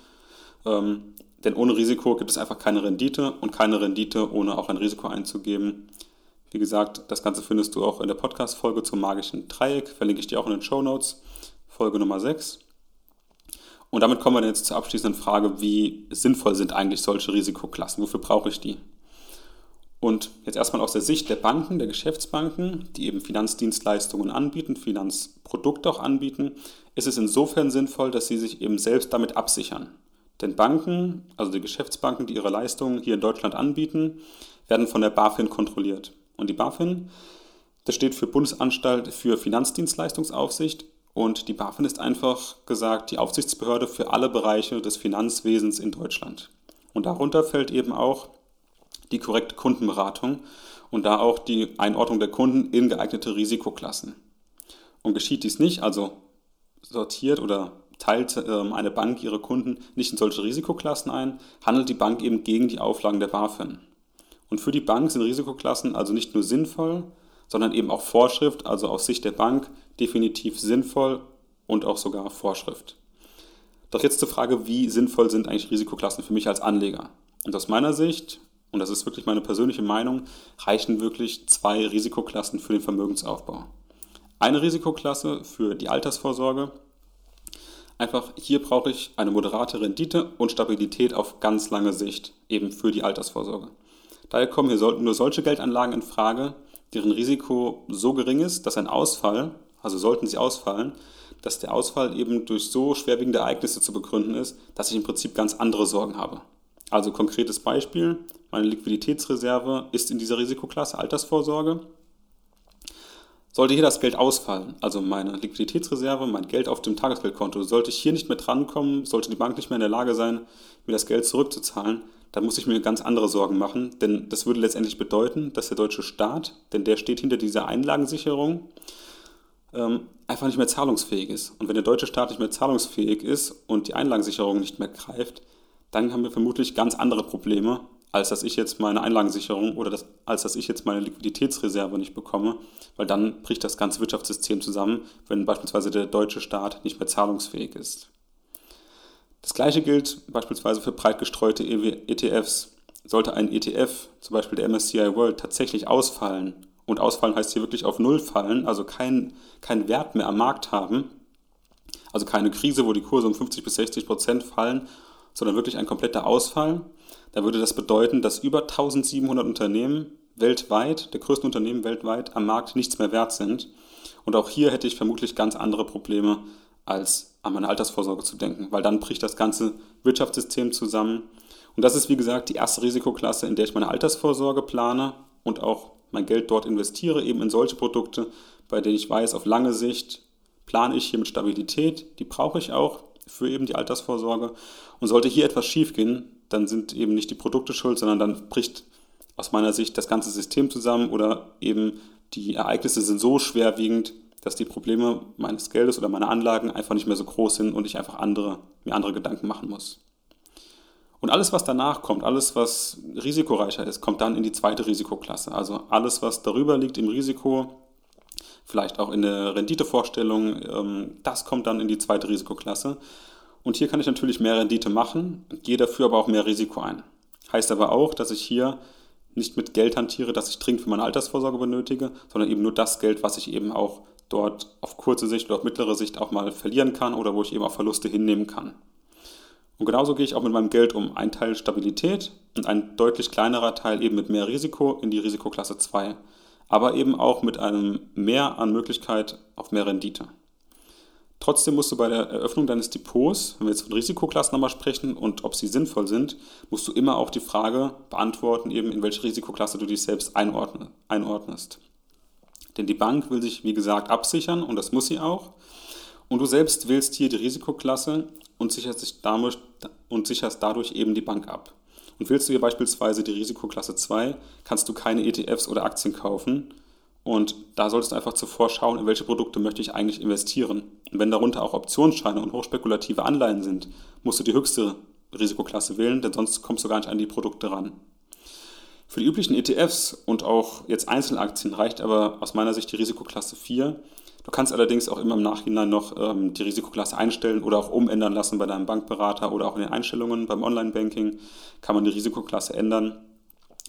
Ähm, 0.64 1.16
denn 1.44 1.56
ohne 1.56 1.76
Risiko 1.76 2.16
gibt 2.16 2.30
es 2.30 2.38
einfach 2.38 2.60
keine 2.60 2.84
Rendite 2.84 3.32
und 3.42 3.52
keine 3.52 3.82
Rendite, 3.82 4.32
ohne 4.32 4.56
auch 4.56 4.70
ein 4.70 4.78
Risiko 4.78 5.08
einzugeben. 5.08 5.88
Wie 6.52 6.60
gesagt, 6.60 7.02
das 7.08 7.24
Ganze 7.24 7.42
findest 7.42 7.74
du 7.74 7.84
auch 7.84 8.00
in 8.00 8.08
der 8.08 8.14
Podcast-Folge 8.14 8.84
zum 8.84 9.00
magischen 9.00 9.48
Dreieck, 9.48 9.90
verlinke 9.90 10.20
ich 10.20 10.28
dir 10.28 10.40
auch 10.40 10.46
in 10.46 10.52
den 10.52 10.62
Show 10.62 10.84
Notes, 10.84 11.24
Folge 11.68 11.98
Nummer 11.98 12.20
6. 12.20 12.60
Und 13.90 14.02
damit 14.02 14.20
kommen 14.20 14.40
wir 14.40 14.48
jetzt 14.48 14.68
zur 14.68 14.78
abschließenden 14.78 15.20
Frage, 15.20 15.60
wie 15.60 16.06
sinnvoll 16.12 16.54
sind 16.54 16.74
eigentlich 16.74 17.02
solche 17.02 17.34
Risikoklassen? 17.34 18.04
Wofür 18.04 18.22
brauche 18.22 18.50
ich 18.50 18.60
die? 18.60 18.78
Und 20.00 20.30
jetzt 20.46 20.56
erstmal 20.56 20.82
aus 20.82 20.94
der 20.94 21.02
Sicht 21.02 21.30
der 21.30 21.36
Banken, 21.36 21.80
der 21.80 21.88
Geschäftsbanken, 21.88 22.90
die 22.96 23.08
eben 23.08 23.20
Finanzdienstleistungen 23.20 24.30
anbieten, 24.30 24.76
Finanzprodukte 24.76 25.90
auch 25.90 26.00
anbieten, 26.00 26.52
ist 26.96 27.08
es 27.08 27.18
insofern 27.18 27.72
sinnvoll, 27.72 28.12
dass 28.12 28.28
sie 28.28 28.38
sich 28.38 28.62
eben 28.62 28.78
selbst 28.78 29.12
damit 29.12 29.36
absichern. 29.36 29.90
Denn 30.42 30.56
Banken, 30.56 31.26
also 31.36 31.52
die 31.52 31.62
Geschäftsbanken, 31.62 32.28
die 32.28 32.36
ihre 32.36 32.50
Leistungen 32.50 33.02
hier 33.02 33.16
in 33.16 33.22
Deutschland 33.22 33.56
anbieten, 33.56 34.20
werden 34.68 34.88
von 34.88 35.02
der 35.02 35.10
BaFin 35.10 35.50
kontrolliert. 35.50 36.14
Und 36.36 36.50
die 36.50 36.54
BaFin, 36.54 37.10
das 37.86 37.96
steht 37.96 38.14
für 38.14 38.28
Bundesanstalt 38.28 39.12
für 39.14 39.38
Finanzdienstleistungsaufsicht 39.38 40.86
und 41.14 41.48
die 41.48 41.54
BaFin 41.54 41.86
ist 41.86 42.00
einfach 42.00 42.58
gesagt 42.68 43.10
die 43.10 43.18
Aufsichtsbehörde 43.18 43.88
für 43.88 44.14
alle 44.14 44.30
Bereiche 44.30 44.82
des 44.82 44.98
Finanzwesens 44.98 45.80
in 45.80 45.90
Deutschland. 45.90 46.52
Und 46.94 47.08
darunter 47.08 47.44
fällt 47.44 47.72
eben 47.72 47.92
auch 47.92 48.30
die 49.12 49.20
korrekte 49.20 49.56
Kundenberatung 49.56 50.40
und 50.90 51.04
da 51.04 51.20
auch 51.20 51.40
die 51.40 51.78
Einordnung 51.78 52.20
der 52.20 52.30
Kunden 52.30 52.72
in 52.74 52.90
geeignete 52.90 53.36
Risikoklassen. 53.36 54.16
Und 55.04 55.14
geschieht 55.14 55.44
dies 55.44 55.60
nicht, 55.60 55.84
also 55.84 56.18
sortiert 56.82 57.40
oder 57.40 57.74
teilt 58.00 58.38
ähm, 58.48 58.74
eine 58.74 58.92
Bank 58.92 59.24
ihre 59.24 59.40
Kunden 59.40 59.80
nicht 59.96 60.12
in 60.12 60.18
solche 60.18 60.44
Risikoklassen 60.44 61.12
ein, 61.12 61.40
handelt 61.66 61.90
die 61.90 61.94
Bank 61.94 62.22
eben 62.22 62.44
gegen 62.44 62.68
die 62.68 62.80
Auflagen 62.80 63.20
der 63.20 63.28
BaFin. 63.28 63.80
Und 64.50 64.62
für 64.62 64.72
die 64.72 64.82
Bank 64.82 65.12
sind 65.12 65.22
Risikoklassen 65.22 65.96
also 65.96 66.14
nicht 66.14 66.34
nur 66.34 66.44
sinnvoll, 66.44 67.04
sondern 67.48 67.74
eben 67.74 67.92
auch 67.92 68.02
Vorschrift, 68.02 68.66
also 68.66 68.88
aus 68.88 69.06
Sicht 69.06 69.26
der 69.26 69.32
Bank 69.32 69.70
definitiv 70.00 70.60
sinnvoll 70.60 71.22
und 71.66 71.86
auch 71.86 71.98
sogar 71.98 72.30
Vorschrift. 72.30 72.98
Doch 73.92 74.04
jetzt 74.04 74.20
zur 74.20 74.28
Frage, 74.28 74.68
wie 74.68 74.90
sinnvoll 74.90 75.30
sind 75.30 75.48
eigentlich 75.48 75.72
Risikoklassen 75.72 76.24
für 76.24 76.34
mich 76.34 76.48
als 76.48 76.62
Anleger? 76.62 77.10
Und 77.46 77.56
aus 77.56 77.68
meiner 77.68 77.94
Sicht, 77.94 78.42
und 78.72 78.80
das 78.80 78.90
ist 78.90 79.06
wirklich 79.06 79.26
meine 79.26 79.42
persönliche 79.42 79.82
Meinung, 79.82 80.24
reichen 80.60 81.00
wirklich 81.00 81.48
zwei 81.48 81.86
Risikoklassen 81.88 82.60
für 82.60 82.74
den 82.74 82.82
Vermögensaufbau. 82.82 83.66
eine 84.40 84.62
Risikoklasse 84.62 85.44
für 85.44 85.76
die 85.76 85.90
Altersvorsorge. 85.90 86.72
Einfach 87.98 88.34
hier 88.36 88.62
brauche 88.62 88.92
ich 88.92 89.12
eine 89.16 89.32
moderate 89.32 89.82
Rendite 89.82 90.32
und 90.38 90.52
Stabilität 90.52 91.14
auf 91.14 91.40
ganz 91.40 91.72
lange 91.72 91.94
Sicht, 91.94 92.34
eben 92.48 92.72
für 92.72 92.92
die 92.92 93.04
Altersvorsorge. 93.04 93.70
Daher 94.30 94.48
kommen 94.48 94.70
hier 94.70 94.92
nur 95.00 95.14
solche 95.14 95.42
Geldanlagen 95.42 95.94
in 95.94 96.02
Frage, 96.04 96.54
deren 96.94 97.12
Risiko 97.12 97.86
so 97.88 98.14
gering 98.14 98.42
ist, 98.42 98.66
dass 98.66 98.78
ein 98.78 98.88
Ausfall, 98.88 99.56
also 99.82 99.98
sollten 99.98 100.28
sie 100.28 100.38
ausfallen, 100.38 100.94
dass 101.42 101.60
der 101.60 101.74
Ausfall 101.74 102.18
eben 102.20 102.46
durch 102.46 102.70
so 102.70 102.94
schwerwiegende 102.94 103.40
Ereignisse 103.40 103.82
zu 103.82 103.94
begründen 103.94 104.36
ist, 104.36 104.60
dass 104.76 104.92
ich 104.92 104.98
im 104.98 105.04
Prinzip 105.04 105.34
ganz 105.34 105.56
andere 105.56 105.88
Sorgen 105.88 106.18
habe. 106.18 106.42
Also 106.90 107.12
konkretes 107.12 107.60
Beispiel, 107.60 108.20
meine 108.52 108.68
Liquiditätsreserve 108.68 109.88
ist 109.92 110.12
in 110.12 110.18
dieser 110.18 110.38
Risikoklasse 110.38 110.98
Altersvorsorge. 110.98 111.82
Sollte 113.52 113.74
hier 113.74 113.84
das 113.84 114.00
Geld 114.00 114.16
ausfallen, 114.16 114.76
also 114.82 115.02
meine 115.02 115.32
Liquiditätsreserve, 115.32 116.28
mein 116.28 116.48
Geld 116.48 116.68
auf 116.68 116.82
dem 116.82 116.96
Tagesgeldkonto, 116.96 117.64
sollte 117.64 117.90
ich 117.90 117.98
hier 117.98 118.14
nicht 118.14 118.30
mehr 118.30 118.38
drankommen, 118.38 119.06
sollte 119.06 119.32
die 119.32 119.36
Bank 119.36 119.58
nicht 119.58 119.70
mehr 119.70 119.78
in 119.78 119.82
der 119.82 119.90
Lage 119.90 120.14
sein, 120.14 120.42
mir 120.86 120.94
das 120.94 121.08
Geld 121.08 121.26
zurückzuzahlen, 121.26 122.04
dann 122.32 122.46
muss 122.46 122.60
ich 122.60 122.68
mir 122.68 122.80
ganz 122.82 123.02
andere 123.02 123.28
Sorgen 123.28 123.58
machen, 123.58 123.98
denn 124.00 124.30
das 124.30 124.46
würde 124.46 124.60
letztendlich 124.60 125.00
bedeuten, 125.00 125.54
dass 125.54 125.70
der 125.70 125.78
deutsche 125.78 126.04
Staat, 126.04 126.54
denn 126.72 126.84
der 126.84 126.98
steht 126.98 127.22
hinter 127.22 127.38
dieser 127.38 127.68
Einlagensicherung, 127.68 128.70
ähm, 129.74 130.02
einfach 130.28 130.46
nicht 130.46 130.58
mehr 130.58 130.68
zahlungsfähig 130.68 131.30
ist. 131.30 131.54
Und 131.60 131.68
wenn 131.68 131.76
der 131.76 131.84
deutsche 131.84 132.06
Staat 132.06 132.30
nicht 132.30 132.40
mehr 132.40 132.52
zahlungsfähig 132.52 133.24
ist 133.24 133.64
und 133.66 133.88
die 133.88 133.96
Einlagensicherung 133.96 134.60
nicht 134.60 134.78
mehr 134.78 134.90
greift, 134.90 135.42
dann 135.90 136.14
haben 136.14 136.24
wir 136.24 136.32
vermutlich 136.32 136.76
ganz 136.76 136.96
andere 136.96 137.24
Probleme, 137.24 137.82
als 138.12 138.30
dass 138.30 138.44
ich 138.44 138.56
jetzt 138.56 138.80
meine 138.80 139.02
Einlagensicherung 139.02 139.78
oder 139.78 139.90
das, 139.90 140.06
als 140.26 140.44
dass 140.44 140.56
ich 140.56 140.68
jetzt 140.68 140.86
meine 140.86 141.02
Liquiditätsreserve 141.02 141.98
nicht 141.98 142.14
bekomme, 142.14 142.58
weil 142.96 143.06
dann 143.06 143.42
bricht 143.42 143.64
das 143.64 143.78
ganze 143.78 144.00
Wirtschaftssystem 144.00 144.62
zusammen, 144.62 145.02
wenn 145.28 145.46
beispielsweise 145.46 145.92
der 145.92 146.06
deutsche 146.06 146.42
Staat 146.42 146.84
nicht 146.84 147.00
mehr 147.00 147.08
zahlungsfähig 147.08 147.76
ist. 147.76 148.10
Das 149.42 149.54
gleiche 149.54 149.82
gilt 149.82 150.22
beispielsweise 150.28 150.82
für 150.82 150.92
breit 150.92 151.20
gestreute 151.20 151.64
ETFs. 151.64 152.74
Sollte 153.06 153.34
ein 153.34 153.52
ETF, 153.52 154.10
zum 154.20 154.34
Beispiel 154.34 154.58
der 154.58 154.68
MSCI 154.68 155.16
World, 155.16 155.40
tatsächlich 155.40 155.88
ausfallen, 155.88 156.54
und 156.86 157.00
ausfallen 157.00 157.36
heißt 157.36 157.54
hier 157.54 157.62
wirklich 157.62 157.86
auf 157.86 158.00
Null 158.00 158.20
fallen, 158.20 158.66
also 158.66 158.84
keinen 158.84 159.34
kein 159.62 159.88
Wert 159.88 160.16
mehr 160.16 160.28
am 160.28 160.38
Markt 160.38 160.72
haben, 160.72 161.12
also 162.14 162.26
keine 162.26 162.50
Krise, 162.50 162.86
wo 162.86 162.94
die 162.94 163.02
Kurse 163.02 163.28
um 163.28 163.36
50 163.36 163.64
bis 163.64 163.76
60 163.76 164.06
Prozent 164.08 164.44
fallen, 164.44 164.88
sondern 165.38 165.56
wirklich 165.56 165.78
ein 165.78 165.86
kompletter 165.86 166.26
Ausfall, 166.26 166.82
da 167.32 167.44
würde 167.44 167.60
das 167.60 167.74
bedeuten, 167.74 168.24
dass 168.24 168.40
über 168.40 168.62
1700 168.62 169.46
Unternehmen 169.46 170.18
weltweit, 170.36 171.14
der 171.14 171.20
größten 171.20 171.46
Unternehmen 171.46 171.84
weltweit, 171.84 172.36
am 172.36 172.48
Markt 172.48 172.76
nichts 172.76 172.98
mehr 172.98 173.12
wert 173.12 173.32
sind. 173.32 173.70
Und 174.26 174.36
auch 174.36 174.50
hier 174.50 174.72
hätte 174.72 174.88
ich 174.88 174.96
vermutlich 174.96 175.36
ganz 175.36 175.56
andere 175.56 175.86
Probleme, 175.86 176.40
als 176.86 177.36
an 177.44 177.54
meine 177.54 177.70
Altersvorsorge 177.70 178.24
zu 178.24 178.36
denken, 178.36 178.70
weil 178.72 178.82
dann 178.82 179.00
bricht 179.00 179.22
das 179.22 179.36
ganze 179.36 179.76
Wirtschaftssystem 180.02 180.72
zusammen. 180.72 181.30
Und 181.76 181.84
das 181.86 181.96
ist, 181.96 182.10
wie 182.10 182.18
gesagt, 182.18 182.50
die 182.50 182.56
erste 182.56 182.82
Risikoklasse, 182.82 183.46
in 183.46 183.56
der 183.56 183.66
ich 183.66 183.76
meine 183.76 183.90
Altersvorsorge 183.90 184.64
plane 184.64 185.14
und 185.44 185.62
auch 185.62 185.92
mein 186.10 186.26
Geld 186.26 186.50
dort 186.50 186.66
investiere, 186.66 187.24
eben 187.24 187.44
in 187.44 187.52
solche 187.52 187.76
Produkte, 187.76 188.26
bei 188.70 188.82
denen 188.82 188.96
ich 188.96 189.08
weiß, 189.08 189.36
auf 189.36 189.46
lange 189.46 189.74
Sicht 189.74 190.24
plane 190.66 190.96
ich 190.96 191.06
hier 191.06 191.20
mit 191.20 191.28
Stabilität, 191.28 192.18
die 192.18 192.26
brauche 192.26 192.58
ich 192.58 192.72
auch 192.72 193.04
für 193.28 193.50
eben 193.50 193.66
die 193.66 193.76
Altersvorsorge. 193.76 194.54
Und 195.00 195.08
sollte 195.08 195.28
hier 195.28 195.46
etwas 195.46 195.66
schiefgehen, 195.66 196.32
dann 196.50 196.68
sind 196.68 196.94
eben 196.94 197.14
nicht 197.14 197.30
die 197.30 197.36
Produkte 197.36 197.74
schuld, 197.74 198.00
sondern 198.00 198.20
dann 198.20 198.50
bricht 198.50 198.84
aus 199.36 199.52
meiner 199.52 199.74
Sicht 199.74 199.98
das 199.98 200.08
ganze 200.08 200.32
System 200.32 200.70
zusammen 200.70 201.10
oder 201.10 201.52
eben 201.62 202.00
die 202.34 202.56
Ereignisse 202.56 203.02
sind 203.02 203.20
so 203.20 203.40
schwerwiegend, 203.40 204.14
dass 204.42 204.56
die 204.56 204.66
Probleme 204.66 205.22
meines 205.38 205.70
Geldes 205.70 205.98
oder 205.98 206.10
meiner 206.10 206.30
Anlagen 206.30 206.72
einfach 206.72 206.96
nicht 206.96 207.08
mehr 207.08 207.16
so 207.16 207.24
groß 207.24 207.56
sind 207.56 207.74
und 207.74 207.86
ich 207.86 207.98
einfach 207.98 208.16
andere, 208.16 208.60
mir 208.84 208.96
andere 208.96 209.14
Gedanken 209.14 209.48
machen 209.48 209.70
muss. 209.70 210.00
Und 211.20 211.32
alles, 211.32 211.52
was 211.52 211.64
danach 211.64 212.02
kommt, 212.02 212.24
alles, 212.24 212.56
was 212.56 213.02
risikoreicher 213.16 213.86
ist, 213.86 214.02
kommt 214.02 214.22
dann 214.22 214.36
in 214.36 214.44
die 214.44 214.52
zweite 214.52 214.86
Risikoklasse. 214.86 215.52
Also 215.52 215.84
alles, 215.90 216.22
was 216.22 216.44
darüber 216.44 216.78
liegt 216.78 216.98
im 216.98 217.08
Risiko, 217.08 217.87
vielleicht 218.68 219.00
auch 219.00 219.12
in 219.12 219.22
der 219.22 219.56
Renditevorstellung, 219.56 220.62
ähm, 220.70 221.18
das 221.24 221.46
kommt 221.46 221.66
dann 221.66 221.80
in 221.80 221.88
die 221.88 221.98
zweite 221.98 222.28
Risikoklasse. 222.28 222.98
Und 223.64 223.78
hier 223.78 223.88
kann 223.88 224.00
ich 224.00 224.06
natürlich 224.06 224.40
mehr 224.40 224.58
Rendite 224.58 224.90
machen, 224.90 225.46
gehe 225.64 225.78
dafür 225.78 226.06
aber 226.06 226.18
auch 226.18 226.28
mehr 226.28 226.46
Risiko 226.46 226.82
ein. 226.82 227.02
Heißt 227.52 227.72
aber 227.72 227.92
auch, 227.92 228.14
dass 228.14 228.32
ich 228.32 228.42
hier 228.42 228.78
nicht 229.36 229.56
mit 229.56 229.74
Geld 229.74 229.96
hantiere, 229.96 230.34
das 230.34 230.50
ich 230.50 230.60
dringend 230.60 230.82
für 230.82 230.90
meine 230.90 231.04
Altersvorsorge 231.04 231.58
benötige, 231.58 232.12
sondern 232.28 232.52
eben 232.52 232.62
nur 232.62 232.74
das 232.74 233.00
Geld, 233.00 233.24
was 233.24 233.38
ich 233.38 233.54
eben 233.54 233.72
auch 233.72 234.02
dort 234.30 234.76
auf 234.82 234.98
kurze 234.98 235.28
Sicht 235.28 235.48
oder 235.48 235.60
auf 235.60 235.64
mittlere 235.64 235.96
Sicht 235.96 236.18
auch 236.18 236.32
mal 236.32 236.52
verlieren 236.52 236.94
kann 236.94 237.14
oder 237.14 237.34
wo 237.34 237.42
ich 237.42 237.54
eben 237.54 237.64
auch 237.64 237.72
Verluste 237.72 238.10
hinnehmen 238.10 238.48
kann. 238.48 238.74
Und 239.78 239.86
genauso 239.86 240.16
gehe 240.16 240.26
ich 240.26 240.34
auch 240.34 240.44
mit 240.44 240.52
meinem 240.52 240.70
Geld 240.70 240.96
um. 240.96 241.16
Ein 241.16 241.32
Teil 241.32 241.56
Stabilität 241.56 242.32
und 242.58 242.66
ein 242.66 242.98
deutlich 242.98 243.32
kleinerer 243.32 243.76
Teil 243.76 244.02
eben 244.02 244.16
mit 244.16 244.30
mehr 244.30 244.48
Risiko 244.48 245.00
in 245.02 245.12
die 245.12 245.20
Risikoklasse 245.20 245.78
2. 245.78 246.16
Aber 246.68 246.96
eben 246.96 247.16
auch 247.16 247.44
mit 247.44 247.58
einem 247.58 248.10
Mehr 248.16 248.60
an 248.60 248.74
Möglichkeit 248.74 249.40
auf 249.56 249.72
mehr 249.72 249.86
Rendite. 249.86 250.28
Trotzdem 251.40 251.76
musst 251.76 251.92
du 251.92 251.98
bei 251.98 252.10
der 252.10 252.30
Eröffnung 252.30 252.66
deines 252.66 252.90
Depots, 252.90 253.56
wenn 253.58 253.68
wir 253.68 253.72
jetzt 253.72 253.84
von 253.84 253.94
Risikoklassen 253.94 254.54
nochmal 254.54 254.70
sprechen 254.72 255.16
und 255.16 255.44
ob 255.44 255.56
sie 255.56 255.68
sinnvoll 255.68 256.08
sind, 256.08 256.36
musst 256.70 256.88
du 256.88 256.92
immer 256.92 257.16
auch 257.18 257.30
die 257.30 257.40
Frage 257.40 257.94
beantworten, 258.10 258.72
eben 258.72 258.92
in 258.92 259.04
welche 259.04 259.24
Risikoklasse 259.24 259.78
du 259.78 259.86
dich 259.86 260.02
selbst 260.02 260.36
einordnest. 260.36 261.80
Denn 262.76 262.88
die 262.88 262.94
Bank 262.94 263.30
will 263.30 263.42
sich, 263.42 263.64
wie 263.64 263.74
gesagt, 263.74 264.10
absichern 264.10 264.64
und 264.64 264.76
das 264.76 264.92
muss 264.92 265.08
sie 265.08 265.20
auch. 265.20 265.54
Und 266.28 266.40
du 266.40 266.46
selbst 266.46 266.88
wählst 266.88 267.16
hier 267.16 267.30
die 267.30 267.38
Risikoklasse 267.38 268.28
und 268.58 268.72
sicherst, 268.72 269.02
dich 269.02 269.22
damit, 269.22 269.58
und 270.10 270.28
sicherst 270.28 270.62
dadurch 270.62 270.92
eben 270.94 271.14
die 271.14 271.22
Bank 271.22 271.48
ab. 271.48 271.74
Und 272.20 272.30
willst 272.30 272.48
du 272.48 272.54
hier 272.54 272.62
beispielsweise 272.62 273.24
die 273.24 273.32
Risikoklasse 273.32 273.96
2, 273.96 274.36
kannst 274.64 274.90
du 274.90 274.94
keine 274.94 275.26
ETFs 275.26 275.68
oder 275.68 275.84
Aktien 275.84 276.14
kaufen. 276.14 276.74
Und 277.24 277.56
da 277.76 277.90
solltest 277.90 278.12
du 278.12 278.16
einfach 278.16 278.34
zuvor 278.34 278.70
schauen, 278.70 279.00
in 279.00 279.06
welche 279.06 279.26
Produkte 279.26 279.60
möchte 279.60 279.82
ich 279.82 279.94
eigentlich 279.94 280.22
investieren. 280.22 280.84
Und 281.12 281.20
wenn 281.20 281.32
darunter 281.32 281.62
auch 281.62 281.74
Optionsscheine 281.74 282.42
und 282.42 282.54
hochspekulative 282.54 283.24
Anleihen 283.24 283.62
sind, 283.62 283.90
musst 284.24 284.40
du 284.40 284.44
die 284.44 284.54
höchste 284.54 284.96
Risikoklasse 285.38 285.98
wählen, 285.98 286.22
denn 286.22 286.34
sonst 286.34 286.62
kommst 286.62 286.84
du 286.84 286.90
gar 286.90 286.98
nicht 286.98 287.10
an 287.10 287.18
die 287.18 287.28
Produkte 287.28 287.70
ran. 287.70 287.92
Für 289.08 289.20
die 289.20 289.26
üblichen 289.26 289.56
ETFs 289.56 290.14
und 290.26 290.44
auch 290.44 290.88
jetzt 290.88 291.08
Einzelaktien 291.08 291.74
reicht 291.74 292.02
aber 292.02 292.38
aus 292.42 292.54
meiner 292.54 292.74
Sicht 292.74 292.92
die 292.92 292.98
Risikoklasse 292.98 293.56
4, 293.56 294.00
Du 294.48 294.52
kannst 294.52 294.72
allerdings 294.72 295.10
auch 295.10 295.18
immer 295.18 295.36
im 295.36 295.42
Nachhinein 295.42 295.90
noch 295.90 296.16
ähm, 296.18 296.54
die 296.54 296.64
Risikoklasse 296.64 297.18
einstellen 297.18 297.64
oder 297.64 297.78
auch 297.78 297.92
umändern 297.92 298.32
lassen 298.32 298.58
bei 298.58 298.66
deinem 298.66 298.86
Bankberater 298.86 299.52
oder 299.52 299.68
auch 299.68 299.76
in 299.76 299.82
den 299.82 299.92
Einstellungen 299.92 300.48
beim 300.48 300.64
Online-Banking 300.64 301.40
kann 301.82 301.96
man 301.96 302.06
die 302.06 302.12
Risikoklasse 302.12 302.74
ändern. 302.74 303.18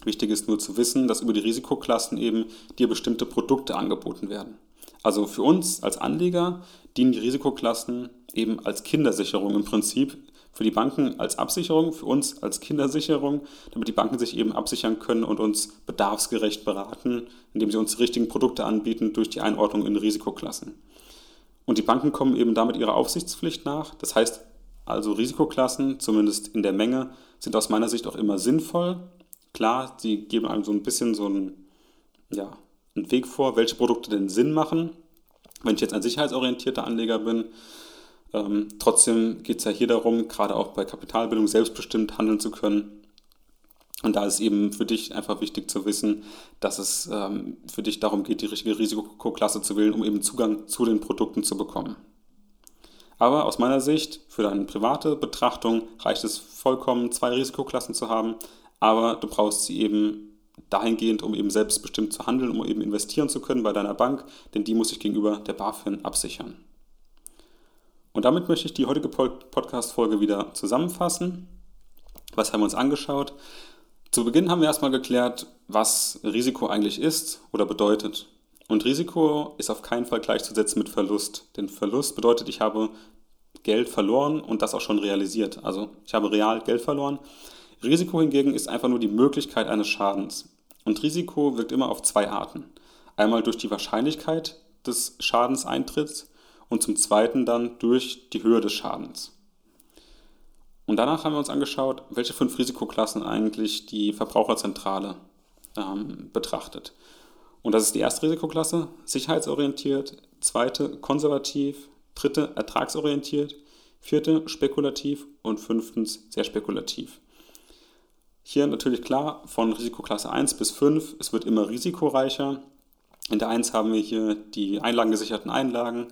Wichtig 0.03 0.29
ist 0.29 0.49
nur 0.49 0.59
zu 0.59 0.75
wissen, 0.75 1.07
dass 1.07 1.21
über 1.21 1.31
die 1.31 1.39
Risikoklassen 1.39 2.17
eben 2.17 2.47
dir 2.77 2.89
bestimmte 2.89 3.25
Produkte 3.25 3.77
angeboten 3.77 4.29
werden. 4.29 4.57
Also 5.01 5.27
für 5.27 5.43
uns 5.43 5.81
als 5.81 5.97
Anleger 5.97 6.61
dienen 6.97 7.13
die 7.13 7.19
Risikoklassen 7.19 8.09
eben 8.33 8.59
als 8.65 8.83
Kindersicherung 8.83 9.55
im 9.55 9.63
Prinzip 9.63 10.17
für 10.51 10.63
die 10.63 10.71
Banken 10.71 11.19
als 11.19 11.37
Absicherung, 11.37 11.93
für 11.93 12.05
uns 12.05 12.43
als 12.43 12.59
Kindersicherung, 12.59 13.41
damit 13.71 13.87
die 13.87 13.93
Banken 13.93 14.19
sich 14.19 14.37
eben 14.37 14.51
absichern 14.51 14.99
können 14.99 15.23
und 15.23 15.39
uns 15.39 15.67
bedarfsgerecht 15.85 16.65
beraten, 16.65 17.27
indem 17.53 17.71
sie 17.71 17.77
uns 17.77 17.95
die 17.95 18.01
richtigen 18.01 18.27
Produkte 18.27 18.65
anbieten 18.65 19.13
durch 19.13 19.29
die 19.29 19.41
Einordnung 19.41 19.85
in 19.85 19.95
Risikoklassen. 19.95 20.73
Und 21.65 21.77
die 21.77 21.83
Banken 21.83 22.11
kommen 22.11 22.35
eben 22.35 22.55
damit 22.55 22.77
ihrer 22.77 22.95
Aufsichtspflicht 22.95 23.65
nach. 23.65 23.93
Das 23.95 24.15
heißt 24.15 24.41
also 24.85 25.11
Risikoklassen, 25.11 25.99
zumindest 25.99 26.47
in 26.49 26.63
der 26.63 26.73
Menge, 26.73 27.11
sind 27.37 27.55
aus 27.55 27.69
meiner 27.69 27.87
Sicht 27.87 28.07
auch 28.07 28.15
immer 28.15 28.39
sinnvoll. 28.39 28.97
Klar, 29.53 29.95
sie 29.99 30.23
geben 30.25 30.47
einem 30.47 30.63
so 30.63 30.71
ein 30.71 30.81
bisschen 30.81 31.13
so 31.13 31.27
einen, 31.27 31.67
ja, 32.31 32.57
einen 32.95 33.11
Weg 33.11 33.27
vor, 33.27 33.55
welche 33.55 33.75
Produkte 33.75 34.09
denn 34.09 34.29
Sinn 34.29 34.51
machen. 34.51 34.91
Wenn 35.63 35.75
ich 35.75 35.81
jetzt 35.81 35.93
ein 35.93 36.01
sicherheitsorientierter 36.01 36.85
Anleger 36.85 37.19
bin, 37.19 37.45
ähm, 38.33 38.67
trotzdem 38.79 39.43
geht 39.43 39.59
es 39.59 39.65
ja 39.65 39.71
hier 39.71 39.87
darum, 39.87 40.27
gerade 40.27 40.55
auch 40.55 40.69
bei 40.69 40.85
Kapitalbildung 40.85 41.47
selbstbestimmt 41.47 42.17
handeln 42.17 42.39
zu 42.39 42.51
können. 42.51 43.03
Und 44.01 44.15
da 44.15 44.25
ist 44.25 44.39
eben 44.39 44.71
für 44.71 44.85
dich 44.85 45.13
einfach 45.13 45.41
wichtig 45.41 45.69
zu 45.69 45.85
wissen, 45.85 46.23
dass 46.59 46.79
es 46.79 47.09
ähm, 47.11 47.57
für 47.71 47.83
dich 47.83 47.99
darum 47.99 48.23
geht, 48.23 48.41
die 48.41 48.45
richtige 48.45 48.79
Risikoklasse 48.79 49.61
zu 49.61 49.75
wählen, 49.75 49.93
um 49.93 50.05
eben 50.05 50.21
Zugang 50.21 50.67
zu 50.67 50.85
den 50.85 51.01
Produkten 51.01 51.43
zu 51.43 51.57
bekommen. 51.57 51.97
Aber 53.17 53.43
aus 53.43 53.59
meiner 53.59 53.81
Sicht, 53.81 54.21
für 54.29 54.43
deine 54.43 54.63
private 54.63 55.17
Betrachtung 55.17 55.83
reicht 55.99 56.23
es 56.23 56.37
vollkommen, 56.37 57.11
zwei 57.11 57.31
Risikoklassen 57.31 57.93
zu 57.93 58.07
haben, 58.07 58.35
aber 58.79 59.15
du 59.15 59.27
brauchst 59.27 59.65
sie 59.65 59.81
eben 59.81 60.37
dahingehend, 60.69 61.21
um 61.21 61.33
eben 61.33 61.49
selbstbestimmt 61.49 62.13
zu 62.13 62.25
handeln, 62.25 62.51
um 62.51 62.65
eben 62.65 62.81
investieren 62.81 63.27
zu 63.27 63.41
können 63.41 63.63
bei 63.63 63.73
deiner 63.73 63.93
Bank, 63.93 64.23
denn 64.53 64.63
die 64.63 64.73
muss 64.73 64.89
sich 64.89 64.99
gegenüber 64.99 65.37
der 65.37 65.53
BaFin 65.53 66.05
absichern. 66.05 66.55
Und 68.13 68.25
damit 68.25 68.49
möchte 68.49 68.65
ich 68.65 68.73
die 68.73 68.85
heutige 68.85 69.09
Podcast-Folge 69.09 70.19
wieder 70.19 70.53
zusammenfassen. 70.53 71.47
Was 72.35 72.53
haben 72.53 72.61
wir 72.61 72.65
uns 72.65 72.75
angeschaut? 72.75 73.33
Zu 74.11 74.25
Beginn 74.25 74.49
haben 74.49 74.61
wir 74.61 74.67
erstmal 74.67 74.91
geklärt, 74.91 75.47
was 75.67 76.19
Risiko 76.23 76.67
eigentlich 76.67 76.99
ist 76.99 77.41
oder 77.51 77.65
bedeutet. 77.65 78.27
Und 78.67 78.85
Risiko 78.85 79.55
ist 79.57 79.69
auf 79.69 79.81
keinen 79.81 80.05
Fall 80.05 80.19
gleichzusetzen 80.19 80.79
mit 80.79 80.89
Verlust. 80.89 81.49
Denn 81.57 81.69
Verlust 81.69 82.15
bedeutet, 82.15 82.49
ich 82.49 82.61
habe 82.61 82.89
Geld 83.63 83.89
verloren 83.89 84.41
und 84.41 84.61
das 84.61 84.73
auch 84.73 84.81
schon 84.81 84.99
realisiert. 84.99 85.63
Also 85.63 85.89
ich 86.05 86.13
habe 86.13 86.31
real 86.31 86.61
Geld 86.61 86.81
verloren. 86.81 87.19
Risiko 87.83 88.19
hingegen 88.19 88.53
ist 88.53 88.67
einfach 88.67 88.89
nur 88.89 88.99
die 88.99 89.07
Möglichkeit 89.07 89.67
eines 89.67 89.87
Schadens. 89.87 90.49
Und 90.85 91.01
Risiko 91.03 91.57
wirkt 91.57 91.71
immer 91.71 91.89
auf 91.89 92.01
zwei 92.01 92.29
Arten. 92.29 92.65
Einmal 93.15 93.43
durch 93.43 93.57
die 93.57 93.71
Wahrscheinlichkeit 93.71 94.59
des 94.85 95.15
Schadenseintritts 95.19 96.28
und 96.69 96.83
zum 96.83 96.95
Zweiten 96.95 97.45
dann 97.45 97.77
durch 97.79 98.29
die 98.29 98.43
Höhe 98.43 98.61
des 98.61 98.73
Schadens. 98.73 99.35
Und 100.85 100.95
danach 100.95 101.23
haben 101.23 101.33
wir 101.33 101.39
uns 101.39 101.49
angeschaut, 101.49 102.03
welche 102.09 102.33
fünf 102.33 102.57
Risikoklassen 102.57 103.21
eigentlich 103.21 103.85
die 103.85 104.13
Verbraucherzentrale 104.13 105.15
ähm, 105.77 106.29
betrachtet. 106.33 106.93
Und 107.61 107.73
das 107.73 107.83
ist 107.83 107.95
die 107.95 107.99
erste 107.99 108.23
Risikoklasse, 108.23 108.87
sicherheitsorientiert, 109.05 110.17
zweite 110.39 110.97
konservativ, 110.97 111.89
dritte 112.15 112.53
ertragsorientiert, 112.55 113.55
vierte 113.99 114.47
spekulativ 114.47 115.27
und 115.41 115.59
fünftens 115.59 116.25
sehr 116.29 116.43
spekulativ. 116.43 117.19
Hier 118.41 118.65
natürlich 118.65 119.03
klar 119.03 119.43
von 119.45 119.73
Risikoklasse 119.73 120.31
1 120.31 120.55
bis 120.55 120.71
5, 120.71 121.17
es 121.19 121.33
wird 121.33 121.45
immer 121.45 121.69
risikoreicher. 121.69 122.63
In 123.29 123.37
der 123.37 123.49
1 123.49 123.73
haben 123.73 123.93
wir 123.93 124.01
hier 124.01 124.33
die 124.33 124.79
einlagengesicherten 124.81 125.51
Einlagen, 125.51 126.07